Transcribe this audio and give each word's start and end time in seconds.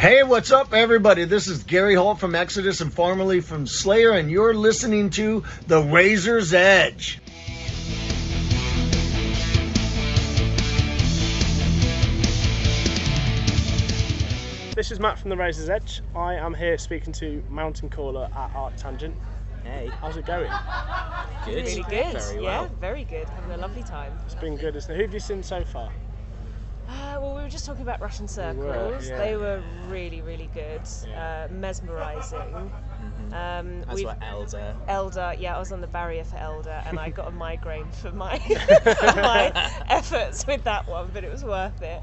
Hey, 0.00 0.22
what's 0.22 0.50
up, 0.50 0.72
everybody? 0.72 1.26
This 1.26 1.46
is 1.46 1.62
Gary 1.64 1.94
Holt 1.94 2.20
from 2.20 2.34
Exodus 2.34 2.80
and 2.80 2.90
formerly 2.90 3.42
from 3.42 3.66
Slayer, 3.66 4.12
and 4.12 4.30
you're 4.30 4.54
listening 4.54 5.10
to 5.10 5.44
The 5.66 5.82
Razor's 5.82 6.54
Edge. 6.54 7.20
This 14.74 14.90
is 14.90 14.98
Matt 14.98 15.18
from 15.18 15.28
the 15.28 15.36
Razor's 15.36 15.68
Edge. 15.68 16.00
I 16.16 16.36
am 16.36 16.54
here 16.54 16.78
speaking 16.78 17.12
to 17.12 17.44
Mountain 17.50 17.90
Caller 17.90 18.30
at 18.34 18.54
ArcTanGent. 18.54 19.12
Hey, 19.64 19.90
How's 20.00 20.16
it 20.16 20.24
going? 20.24 20.50
good. 21.44 21.54
Really 21.54 21.82
good. 21.90 22.22
Very 22.22 22.36
yeah, 22.36 22.60
well. 22.62 22.70
very 22.80 23.04
good. 23.04 23.28
Having 23.28 23.50
a 23.50 23.56
lovely 23.58 23.82
time. 23.82 24.14
It's 24.24 24.34
been 24.34 24.56
good, 24.56 24.76
isn't 24.76 24.90
it? 24.90 24.96
Who 24.96 25.02
have 25.02 25.12
you 25.12 25.20
seen 25.20 25.42
so 25.42 25.62
far? 25.62 25.92
Uh, 26.90 27.18
well, 27.20 27.36
we 27.36 27.42
were 27.42 27.48
just 27.48 27.64
talking 27.66 27.82
about 27.82 28.00
Russian 28.00 28.26
circles. 28.26 28.64
were, 28.64 28.98
yeah. 29.02 29.18
They 29.18 29.36
were 29.36 29.62
really, 29.88 30.20
really 30.22 30.50
good. 30.52 30.80
Yeah. 31.08 31.46
Uh, 31.50 31.52
mesmerising. 31.52 32.54
Um, 32.56 32.70
Mm-hmm. 33.30 33.90
As 33.90 33.94
we've- 33.94 34.06
were 34.06 34.16
Elder. 34.22 34.74
Elder, 34.88 35.34
yeah, 35.38 35.54
I 35.56 35.58
was 35.58 35.70
on 35.72 35.80
the 35.80 35.86
barrier 35.86 36.24
for 36.24 36.36
Elder, 36.36 36.82
and 36.86 36.98
I 36.98 37.10
got 37.10 37.28
a 37.28 37.30
migraine 37.46 37.88
for 37.92 38.10
my 38.10 38.38
for 38.38 39.12
my 39.16 39.52
efforts 39.88 40.46
with 40.46 40.64
that 40.64 40.86
one, 40.88 41.10
but 41.14 41.22
it 41.24 41.30
was 41.30 41.44
worth 41.44 41.80
it. 41.80 42.02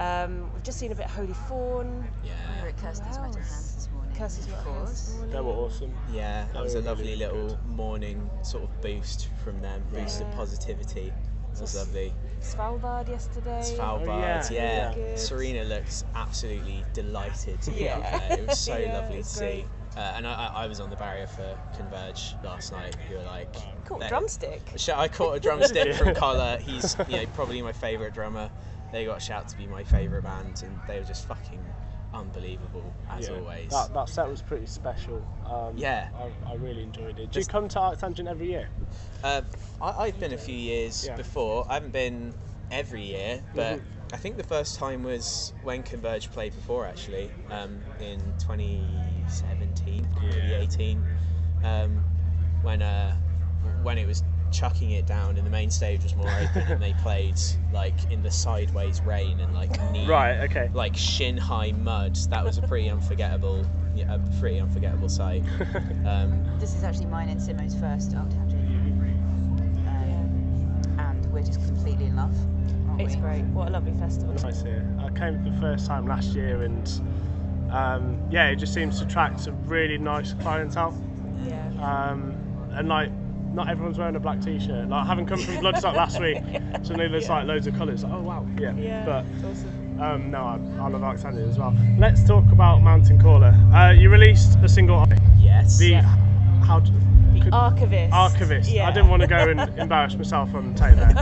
Um, 0.00 0.50
we've 0.52 0.62
just 0.62 0.78
seen 0.78 0.92
a 0.92 0.94
bit 0.94 1.06
of 1.06 1.12
Holy 1.12 1.32
Fawn. 1.48 2.06
Yeah. 2.24 2.32
We 2.56 2.62
were 2.62 2.68
at 2.68 2.76
Curse 2.78 3.00
These 3.00 3.08
What 3.18 3.26
Metal? 3.28 3.42
Hands 3.42 3.74
this 3.74 3.88
morning. 3.92 4.14
Curse 4.16 4.36
These 4.36 4.46
of 4.46 4.52
Metal. 4.52 4.74
Hands. 4.74 5.14
They 5.32 5.40
were 5.40 5.50
awesome. 5.52 5.94
Yeah, 6.12 6.46
that 6.52 6.62
was 6.62 6.74
a 6.74 6.80
lovely 6.82 7.04
really 7.04 7.16
little 7.16 7.48
good. 7.48 7.66
morning 7.66 8.30
sort 8.42 8.64
of 8.64 8.80
boost 8.82 9.28
from 9.42 9.60
them, 9.62 9.82
boost 9.92 10.20
of 10.20 10.28
Yeah. 10.28 10.34
positivity. 10.36 11.12
It 11.54 11.60
was 11.60 11.74
lovely. 11.76 12.12
Svalbard 12.40 13.08
yesterday. 13.08 13.60
Svalbard, 13.62 14.50
yeah. 14.50 14.50
yeah. 14.50 14.94
Really. 14.94 15.16
Serena 15.16 15.64
looks 15.64 16.04
absolutely 16.14 16.84
delighted 16.94 17.60
to 17.62 17.70
be 17.70 17.84
Yeah. 17.84 17.98
up 17.98 18.28
there. 18.28 18.38
It 18.38 18.46
was 18.48 18.58
so 18.58 18.76
Yeah, 18.78 18.94
lovely 18.94 19.14
to 19.14 19.18
it's 19.20 19.28
see. 19.28 19.64
Uh, 19.96 20.00
and 20.16 20.26
I, 20.26 20.32
I 20.32 20.64
I 20.64 20.66
was 20.68 20.78
on 20.80 20.88
the 20.88 20.96
barrier 20.96 21.26
for 21.26 21.58
Converge 21.76 22.34
last 22.44 22.72
night. 22.72 22.94
Who 23.08 23.16
were 23.16 23.24
like, 23.24 23.52
Caught 23.84 24.04
a 24.04 24.08
drumstick. 24.08 24.62
I 24.94 25.08
caught 25.08 25.36
a 25.36 25.40
drumstick 25.40 25.94
from 25.96 26.14
Koller. 26.14 26.58
He's 26.58 26.96
you 27.08 27.16
know 27.16 27.26
probably 27.34 27.60
my 27.60 27.72
favourite 27.72 28.14
drummer. 28.14 28.50
They 28.92 29.04
got 29.04 29.20
shout 29.20 29.48
to 29.48 29.56
be 29.56 29.66
my 29.66 29.82
favourite 29.84 30.22
band, 30.24 30.62
and 30.64 30.78
they 30.86 30.98
were 30.98 31.04
just 31.04 31.26
fucking 31.26 31.60
unbelievable 32.12 32.94
as 33.08 33.28
Yeah. 33.28 33.36
always. 33.36 33.70
That, 33.70 33.94
that 33.94 34.08
set 34.08 34.28
was 34.28 34.42
pretty 34.42 34.66
special. 34.66 35.22
Um, 35.44 35.76
Yeah. 35.76 36.08
I, 36.16 36.52
I 36.52 36.54
really 36.56 36.82
enjoyed 36.82 37.18
it. 37.18 37.30
Do 37.30 37.38
you 37.40 37.46
come 37.46 37.68
to 37.68 37.78
ArcTanGent 37.78 38.28
every 38.28 38.48
year? 38.48 38.68
Uh, 39.22 39.42
I, 39.80 40.04
I've 40.04 40.18
been 40.18 40.32
a 40.32 40.38
few 40.38 40.54
years 40.54 41.04
Yeah. 41.06 41.16
before. 41.16 41.66
I 41.68 41.74
haven't 41.74 41.92
been 41.92 42.34
every 42.70 43.02
year, 43.02 43.42
but 43.54 43.78
Mhm. 43.78 43.82
I 44.12 44.16
think 44.16 44.36
the 44.36 44.44
first 44.44 44.76
time 44.76 45.02
was 45.04 45.52
when 45.62 45.82
Converge 45.82 46.30
played 46.32 46.54
before, 46.54 46.86
actually, 46.86 47.30
um, 47.48 47.80
in 48.00 48.18
2017, 48.38 50.08
maybe 50.28 50.54
18, 50.54 51.04
um, 51.62 52.04
when 52.62 52.82
uh, 52.82 53.14
when 53.82 53.98
it 53.98 54.06
was 54.06 54.22
chucking 54.52 54.90
it 54.92 55.06
down 55.06 55.36
and 55.36 55.46
the 55.46 55.50
main 55.50 55.70
stage 55.70 56.02
was 56.02 56.14
more 56.16 56.30
open 56.40 56.62
and 56.72 56.82
they 56.82 56.92
played 57.02 57.38
like 57.72 57.94
in 58.10 58.22
the 58.22 58.30
sideways 58.30 59.00
rain 59.02 59.38
and 59.40 59.54
like 59.54 59.70
knee 59.92 60.06
Right, 60.06 60.40
okay. 60.40 60.70
like 60.74 60.96
shin 60.96 61.36
high 61.36 61.72
mud. 61.72 62.16
That 62.30 62.44
was 62.44 62.58
a 62.58 62.62
pretty 62.62 62.88
unforgettable, 62.90 63.64
yeah, 63.94 64.14
a 64.14 64.18
pretty 64.40 64.58
unforgettable 64.60 65.08
sight. 65.08 65.42
Um, 66.06 66.44
This 66.58 66.74
is 66.74 66.82
actually 66.84 67.06
mine 67.06 67.28
and 67.28 67.40
Simo's 67.40 67.74
first 67.74 68.12
ArcTanGent. 68.12 68.54
Um, 69.86 70.96
and 70.98 71.26
we're 71.32 71.42
just 71.42 71.60
completely 71.66 72.06
in 72.06 72.16
love. 72.16 72.34
It's 72.98 73.14
we? 73.14 73.20
great. 73.22 73.42
What 73.44 73.68
a 73.68 73.70
lovely 73.70 73.92
festival. 73.92 74.34
Nice 74.34 74.62
here. 74.62 74.86
I 74.98 75.08
came 75.18 75.42
for 75.42 75.50
the 75.50 75.56
first 75.60 75.86
time 75.86 76.06
last 76.06 76.34
year, 76.34 76.62
and 76.62 76.88
um, 77.70 78.20
yeah, 78.30 78.48
it 78.48 78.56
just 78.56 78.74
seems 78.74 78.98
to 79.00 79.06
attract 79.06 79.46
a 79.46 79.52
really 79.52 79.96
nice 79.98 80.32
clientele. 80.34 80.96
Yeah. 81.46 81.66
Um, 81.80 82.34
and 82.72 82.88
like, 82.88 83.10
not 83.52 83.68
everyone's 83.68 83.98
wearing 83.98 84.16
a 84.16 84.20
black 84.20 84.40
t-shirt. 84.40 84.88
Like, 84.88 85.06
having 85.06 85.26
come 85.26 85.38
from 85.38 85.56
Bloodstock 85.56 85.94
last 85.96 86.20
week, 86.20 86.38
suddenly 86.82 87.08
there's 87.08 87.26
Yeah. 87.26 87.34
like 87.34 87.46
loads 87.46 87.66
of 87.66 87.74
colours. 87.76 88.04
Oh 88.04 88.20
wow, 88.20 88.46
yeah. 88.58 88.72
Yeah. 88.74 89.04
But 89.04 89.24
awesome. 89.48 90.00
um, 90.00 90.30
no, 90.30 90.38
I, 90.42 90.58
I 90.84 90.88
love 90.88 91.02
Alexander 91.02 91.44
as 91.48 91.58
well. 91.58 91.74
Let's 91.98 92.22
talk 92.24 92.44
about 92.52 92.82
Mountain 92.82 93.20
Caller. 93.20 93.54
Uh, 93.74 93.90
you 93.90 94.08
released 94.10 94.58
a 94.62 94.68
single, 94.68 95.04
yes. 95.38 95.78
the 95.78 95.88
Yeah. 95.88 96.02
how 96.64 96.80
d- 96.80 96.92
The 97.34 97.40
could- 97.40 97.54
Archivist. 97.54 98.12
Archivist. 98.12 98.70
Yeah. 98.70 98.88
I 98.88 98.92
didn't 98.92 99.08
want 99.08 99.22
to 99.22 99.28
go 99.28 99.36
and 99.36 99.60
embarrass 99.78 100.14
myself 100.16 100.54
on 100.54 100.74
tape 100.74 100.94
there. 100.96 101.12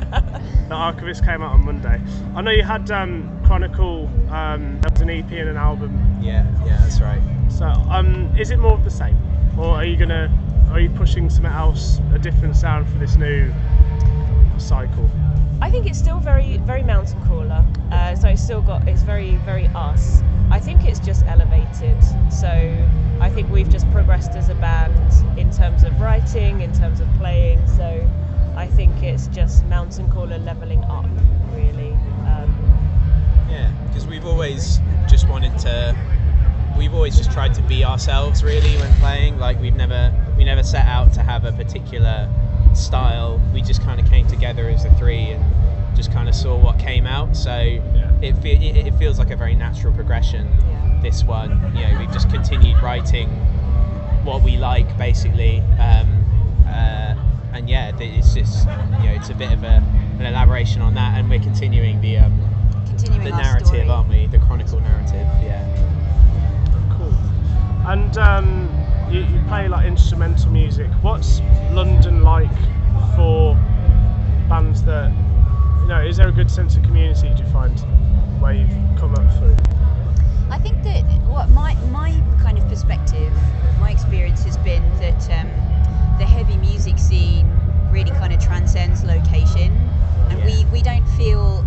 the 0.68 0.74
Archivist 0.74 1.24
came 1.24 1.42
out 1.42 1.52
on 1.54 1.64
Monday. 1.64 2.00
I 2.34 2.40
know 2.42 2.50
you 2.50 2.62
had 2.62 2.90
um, 2.90 3.40
Chronicle. 3.46 4.06
Um, 4.30 4.78
there 4.82 4.90
was 4.92 5.00
an 5.00 5.10
EP 5.10 5.30
and 5.32 5.48
an 5.48 5.56
album. 5.56 5.92
Yeah, 6.20 6.46
yeah, 6.66 6.76
that's 6.82 7.00
right. 7.00 7.22
So, 7.48 7.66
um, 7.66 8.30
is 8.38 8.50
it 8.50 8.58
more 8.58 8.72
of 8.72 8.84
the 8.84 8.90
same, 8.90 9.16
or 9.58 9.76
are 9.76 9.84
you 9.84 9.96
gonna 9.96 10.30
are 10.70 10.80
you 10.80 10.90
pushing 10.90 11.30
something 11.30 11.50
else, 11.50 12.00
a 12.12 12.18
different 12.18 12.56
sound 12.56 12.88
for 12.88 12.98
this 12.98 13.16
new 13.16 13.52
cycle? 14.58 15.08
I 15.60 15.70
think 15.70 15.86
it's 15.86 15.98
still 15.98 16.20
very, 16.20 16.58
very 16.58 16.82
Mountain 16.82 17.20
Caller. 17.26 17.66
Uh, 17.90 18.14
so 18.14 18.28
it's 18.28 18.42
still 18.42 18.62
got, 18.62 18.86
it's 18.86 19.02
very, 19.02 19.36
very 19.38 19.66
us. 19.74 20.22
I 20.50 20.60
think 20.60 20.84
it's 20.84 21.00
just 21.00 21.24
elevated. 21.26 21.96
So 22.30 22.48
I 23.20 23.30
think 23.30 23.50
we've 23.50 23.68
just 23.68 23.90
progressed 23.90 24.32
as 24.32 24.48
a 24.50 24.54
band 24.54 25.38
in 25.38 25.50
terms 25.50 25.82
of 25.84 26.00
writing, 26.00 26.60
in 26.60 26.72
terms 26.72 27.00
of 27.00 27.08
playing. 27.14 27.66
So 27.66 28.08
I 28.56 28.66
think 28.66 29.02
it's 29.02 29.26
just 29.28 29.64
Mountain 29.66 30.10
Caller 30.12 30.38
leveling 30.38 30.84
up, 30.84 31.06
really. 31.54 31.92
Um, 32.26 32.54
Yeah, 33.50 33.72
because 33.86 34.06
we've 34.06 34.26
always 34.26 34.80
just 35.08 35.28
wanted 35.28 35.58
to. 35.60 35.96
We've 36.78 36.94
always 36.94 37.16
just 37.16 37.32
tried 37.32 37.54
to 37.54 37.62
be 37.62 37.84
ourselves, 37.84 38.42
really, 38.44 38.76
when 38.76 38.92
playing. 38.94 39.38
Like 39.38 39.60
we've 39.60 39.74
never, 39.74 40.14
we 40.36 40.44
never 40.44 40.62
set 40.62 40.86
out 40.86 41.12
to 41.14 41.22
have 41.22 41.44
a 41.44 41.52
particular 41.52 42.28
style. 42.74 43.40
We 43.52 43.60
just 43.62 43.82
kind 43.82 44.00
of 44.00 44.08
came 44.08 44.26
together 44.28 44.68
as 44.68 44.84
the 44.84 44.90
three 44.94 45.30
and 45.30 45.44
just 45.96 46.12
kind 46.12 46.28
of 46.28 46.34
saw 46.34 46.56
what 46.56 46.78
came 46.78 47.06
out. 47.06 47.36
So 47.36 47.52
it, 48.22 48.34
fe- 48.38 48.56
it 48.68 48.86
it 48.86 48.94
feels 48.94 49.18
like 49.18 49.30
a 49.30 49.36
very 49.36 49.56
natural 49.56 49.92
progression. 49.92 50.46
Yeah. 50.46 51.00
This 51.02 51.24
one, 51.24 51.50
you 51.76 51.82
know, 51.82 51.98
we've 51.98 52.12
just 52.12 52.30
continued 52.30 52.80
writing 52.82 53.28
what 54.24 54.42
we 54.42 54.56
like, 54.56 54.96
basically. 54.96 55.60
Um, 55.80 56.24
uh, 56.66 57.14
and 57.52 57.68
yeah, 57.68 57.92
it's 57.98 58.34
just, 58.34 58.66
you 58.66 59.06
know, 59.08 59.14
it's 59.16 59.30
a 59.30 59.34
bit 59.34 59.52
of 59.52 59.64
a, 59.64 59.82
an 60.18 60.22
elaboration 60.26 60.80
on 60.82 60.94
that, 60.94 61.18
and 61.18 61.28
we're 61.28 61.40
continuing 61.40 62.00
the. 62.00 62.18
Um, 62.18 62.40
Continuing 62.86 63.30
the 63.30 63.36
narrative, 63.42 63.66
story. 63.66 63.88
aren't 63.88 64.08
we? 64.08 64.26
The 64.26 64.38
chronicle 64.40 64.80
narrative, 64.80 65.26
yeah. 65.40 65.62
And 67.88 68.18
um, 68.18 68.68
you, 69.10 69.20
you 69.20 69.42
play 69.48 69.66
like 69.66 69.86
instrumental 69.86 70.50
music. 70.50 70.90
What's 71.00 71.40
London 71.72 72.22
like 72.22 72.54
for 73.16 73.54
bands 74.46 74.82
that 74.82 75.10
you 75.80 75.88
know? 75.88 76.02
Is 76.02 76.18
there 76.18 76.28
a 76.28 76.32
good 76.32 76.50
sense 76.50 76.76
of 76.76 76.82
community? 76.82 77.32
Do 77.34 77.42
you 77.42 77.48
find 77.48 77.78
where 78.42 78.52
you've 78.52 78.68
come 78.98 79.14
up 79.14 79.38
through? 79.38 79.56
I 80.50 80.58
think 80.58 80.82
that 80.82 81.00
what 81.28 81.48
my 81.48 81.76
my 81.86 82.10
kind 82.42 82.58
of 82.58 82.68
perspective, 82.68 83.32
my 83.80 83.90
experience 83.90 84.44
has 84.44 84.58
been 84.58 84.82
that 84.98 85.30
um, 85.30 85.48
the 86.18 86.26
heavy 86.26 86.58
music 86.58 86.98
scene 86.98 87.50
really 87.90 88.10
kind 88.10 88.34
of 88.34 88.38
transcends 88.38 89.02
location, 89.02 89.72
and 90.28 90.44
we 90.44 90.66
we 90.66 90.82
don't 90.82 91.08
feel 91.16 91.64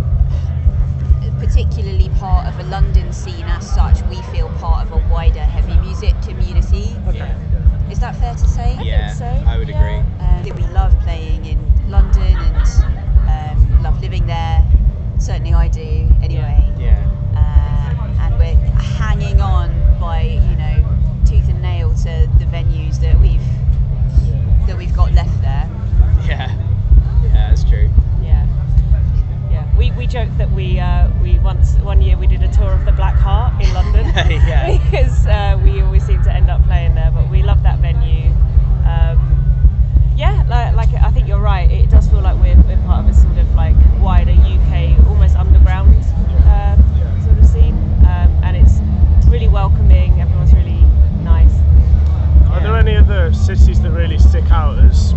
particularly 1.42 2.10
part 2.20 2.46
of 2.46 2.60
a 2.60 2.64
London 2.70 3.12
scene 3.12 3.46
as 3.46 3.68
such. 3.68 4.04
We 4.04 4.22
feel 4.32 4.48
part 4.60 4.86
of 4.86 4.92
a 4.92 5.08
wider 5.12 5.40
music 6.02 6.22
community. 6.24 6.96
Okay. 7.08 7.36
Is 7.92 8.00
that 8.00 8.16
fair 8.16 8.34
to 8.34 8.48
say? 8.48 8.78
yeah, 8.82 9.14
so, 9.14 9.26
I 9.26 9.58
would 9.58 9.68
yeah. 9.70 9.78
agree. 9.78 10.52
Um, 10.52 10.58
we 10.58 10.74
love 10.74 10.98
playing 11.02 11.46
in 11.46 11.92
London 11.92 12.38
and 12.38 12.58
um, 13.30 13.84
love 13.84 14.02
living 14.02 14.26
there. 14.26 14.66
Certainly, 15.20 15.54
I 15.54 15.68
do. 15.68 16.10
Anyway. 16.24 16.74
Yeah, 16.80 17.06
uh, 17.36 18.22
and 18.22 18.40
we're 18.40 18.56
hanging 18.82 19.42
on 19.42 19.71
there 53.22 53.30
Yeah. 53.30 53.36
any 53.36 53.36
other 53.36 53.56
cities 53.56 53.82
that 53.82 53.92
really 53.92 54.18
stick 54.18 54.50
out 54.52 54.80
as 54.80 55.14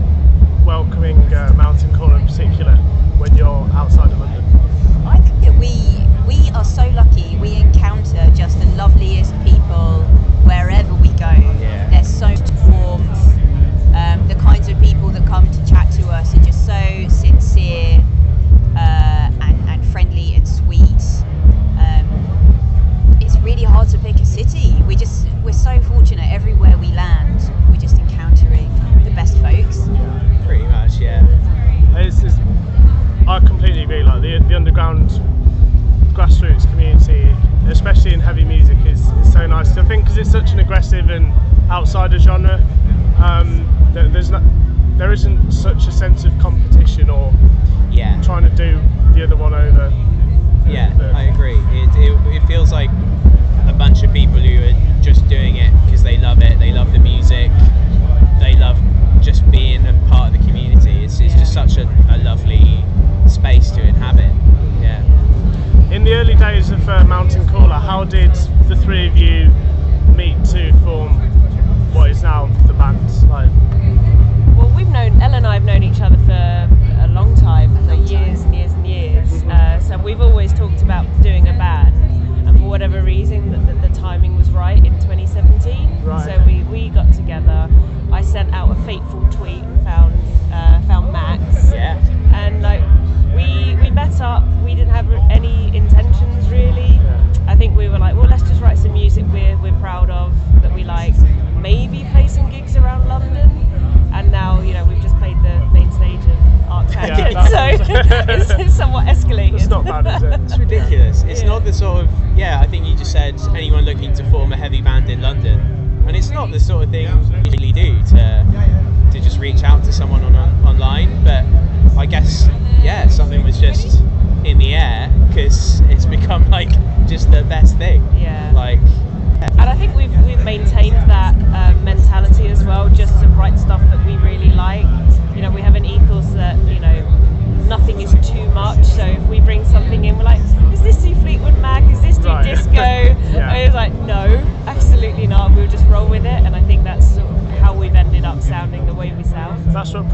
welcoming 0.64 1.16
uh, 1.32 1.52
Mountain 1.56 1.94
Caller 1.94 2.18
in 2.18 2.26
particular 2.26 2.76
when 3.18 3.34
you're 3.36 3.68
outside 3.72 4.12
of 4.12 4.18
London? 4.20 4.44
I 5.06 5.18
think 5.18 5.40
that 5.40 5.54
we 5.54 6.06
we 6.26 6.50
are 6.50 6.64
so 6.64 6.86
lucky. 6.90 7.36
We 7.36 7.54
encounter 7.56 8.30
just 8.34 8.58
the 8.60 8.66
loveliest 8.76 9.32
people 9.44 10.02
wherever 10.44 10.94
we 10.94 11.08
go. 11.08 11.30
Yeah. 11.60 11.88
There's 11.90 12.08
so 12.08 12.28
much 12.28 12.50
warmth. 12.68 13.10
Um, 13.94 14.26
the 14.28 14.34
kinds 14.34 14.68
of 14.68 14.73
underground 34.84 35.10
grassroots 36.14 36.68
community, 36.70 37.34
especially 37.68 38.12
in 38.14 38.20
heavy 38.20 38.44
music, 38.44 38.76
is, 38.86 39.00
is 39.00 39.32
so 39.32 39.46
nice. 39.46 39.76
I 39.76 39.84
think 39.84 40.04
because 40.04 40.18
it's 40.18 40.30
such 40.30 40.52
an 40.52 40.60
aggressive 40.60 41.10
and 41.10 41.32
outsider 41.70 42.18
genre, 42.18 42.56
um, 43.18 43.66
there, 43.92 44.08
there's 44.08 44.30
not, 44.30 44.42
there 44.96 45.12
isn't 45.12 45.50
such 45.52 45.86
a 45.86 45.92
sense 45.92 46.24
of 46.24 46.38
competition 46.38 47.10
or 47.10 47.32
Yeah. 47.90 48.20
trying 48.22 48.42
to 48.44 48.50
do 48.50 48.80
the 49.14 49.24
other 49.24 49.36
one 49.36 49.54
over. 49.54 49.92
Yeah, 50.68 50.92
But- 50.96 51.14
I 51.14 51.24
agree. 51.24 51.56
It, 51.72 51.88
it, 51.96 52.42
it 52.42 52.46
feels 52.46 52.70
like 52.70 52.90
a 53.66 53.72
bunch 53.76 54.02
of 54.02 54.12
people 54.12 54.38
who 54.38 54.62
are 54.68 55.02
just 55.02 55.26
doing 55.28 55.56
it 55.56 55.72
because 55.84 56.02
they 56.02 56.16
love 56.18 56.42
it, 56.42 56.58
they 56.58 56.70
love 56.72 56.92
the 56.92 56.98
music, 56.98 57.50
they 58.38 58.54
love 58.54 58.78
just 59.20 59.48
being 59.50 59.84
a 59.86 59.92
part 60.08 60.32
of 60.32 60.38
the 60.40 60.46
community. 60.46 61.04
It's, 61.04 61.18
it's 61.18 61.34
just 61.34 61.52
such 61.52 61.76
a, 61.78 61.82
a 62.10 62.18
lovely 62.18 62.84
space 63.28 63.70
to 63.72 63.82
inhabit. 63.82 64.32
Yeah. 64.80 65.02
In 65.92 66.04
the 66.04 66.14
early 66.14 66.34
days 66.34 66.70
of 66.70 66.88
uh, 66.88 67.04
Mountain 67.04 67.48
Caller, 67.48 67.74
how 67.74 68.04
did 68.04 68.34
the 68.68 68.76
three 68.76 69.06
of 69.06 69.16
you 69.16 69.50
meet 70.14 70.42
to 70.46 70.72
form 70.84 71.12
what 71.92 72.10
is 72.10 72.22
now 72.22 72.46
the 72.66 72.72
band? 72.72 72.98
Like, 73.28 73.50
Well, 74.56 74.72
we've 74.76 74.88
known 74.88 75.20
Ella 75.22 75.36
and 75.36 75.46
I 75.46 75.54
have 75.54 75.64
known 75.64 75.82
each 75.82 76.00
other 76.00 76.16
for 76.18 76.68
a 77.00 77.08
long 77.08 77.34
time, 77.36 77.76
for 77.86 77.94
years 77.94 78.40
and 78.42 78.54
years 78.54 78.72
and 78.72 78.86
years. 78.86 79.44
Uh, 79.44 79.80
so 79.80 79.98
we've 79.98 80.20
always 80.20 80.52
talked 80.52 80.82
about 80.82 81.06
doing 81.22 81.48
a 81.48 81.52
band, 81.52 81.73
it's 109.38 109.62
it's 109.64 109.70
not 109.70 109.84
bad, 109.84 110.06
is 110.16 110.22
it? 110.22 110.40
It's 110.42 110.58
ridiculous. 110.58 111.22
It's 111.24 111.42
Yeah. 111.42 111.48
not 111.48 111.64
the 111.64 111.72
sort 111.72 112.04
of 112.04 112.10
yeah. 112.36 112.60
I 112.60 112.66
think 112.66 112.86
you 112.86 112.94
just 112.96 113.12
said 113.12 113.40
anyone 113.54 113.84
looking 113.84 114.12
to 114.14 114.24
form 114.30 114.52
a 114.52 114.56
heavy 114.56 114.80
band 114.82 115.10
in 115.10 115.20
London, 115.22 116.04
and 116.06 116.16
it's 116.16 116.30
not 116.30 116.50
the 116.50 116.60
sort 116.60 116.84
of 116.84 116.90
thing 116.90 117.06
you 117.06 117.36
usually 117.44 117.72
do 117.72 118.02
to 118.10 118.46
to 119.12 119.20
just 119.20 119.38
reach 119.38 119.62
out 119.62 119.84
to 119.84 119.92
someone 119.92 120.22
on, 120.24 120.34
on 120.34 120.66
online. 120.66 121.22
But 121.24 121.44
I 121.98 122.06
guess 122.06 122.48
yeah, 122.82 123.08
something 123.08 123.42
was 123.44 123.58
just 123.60 124.00
in 124.44 124.58
the 124.58 124.74
air 124.74 125.10
because 125.28 125.80
it's 125.88 126.04
become 126.16 126.48
like 126.50 126.70
just 127.08 127.30
the 127.30 127.42
best 127.44 127.76
thing. 127.78 128.02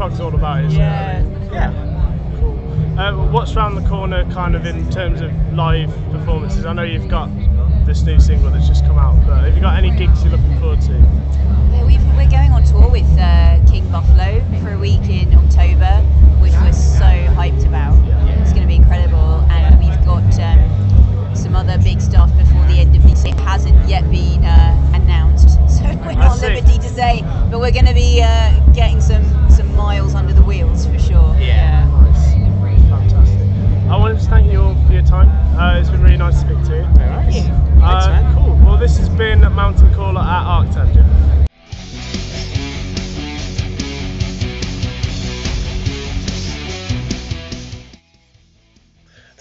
Sound. 0.01 0.11
That's 0.11 0.19
what 0.19 0.19
prog's 0.19 0.19
all 0.19 0.35
about, 0.35 0.65
isn't 0.65 0.79
Yeah. 0.79 1.19
it? 1.19 1.53
yeah. 1.53 1.73
Cool. 2.39 2.99
Uh, 2.99 3.31
what's 3.31 3.55
around 3.55 3.75
the 3.75 3.87
corner, 3.87 4.25
kind 4.31 4.55
of 4.55 4.65
in 4.65 4.89
terms 4.89 5.21
of 5.21 5.31
live 5.53 5.93
performances? 6.11 6.65
I 6.65 6.73
know 6.73 6.83
you've 6.83 7.07
got 7.07 7.29
this 7.85 8.03
new 8.03 8.19
single 8.19 8.51
that's 8.51 8.67
just 8.67 8.85
come 8.85 8.97
out, 8.97 9.15
but 9.25 9.43
have 9.45 9.55
you 9.55 9.61
got 9.61 9.77
any 9.77 9.91
gigs 9.91 10.23
you're 10.23 10.31
looking 10.33 10.59
forward 10.59 10.81
to? 10.81 10.93
Yeah, 10.93 11.85
we've, 11.85 12.05
we're 12.15 12.29
going 12.29 12.51
on 12.51 12.63
tour 12.63 12.89
with 12.89 13.07
uh, 13.17 13.59
King 13.69 13.87
Buffalo 13.89 14.43
for 14.61 14.73
a 14.73 14.77
week 14.77 15.07
in 15.09 15.20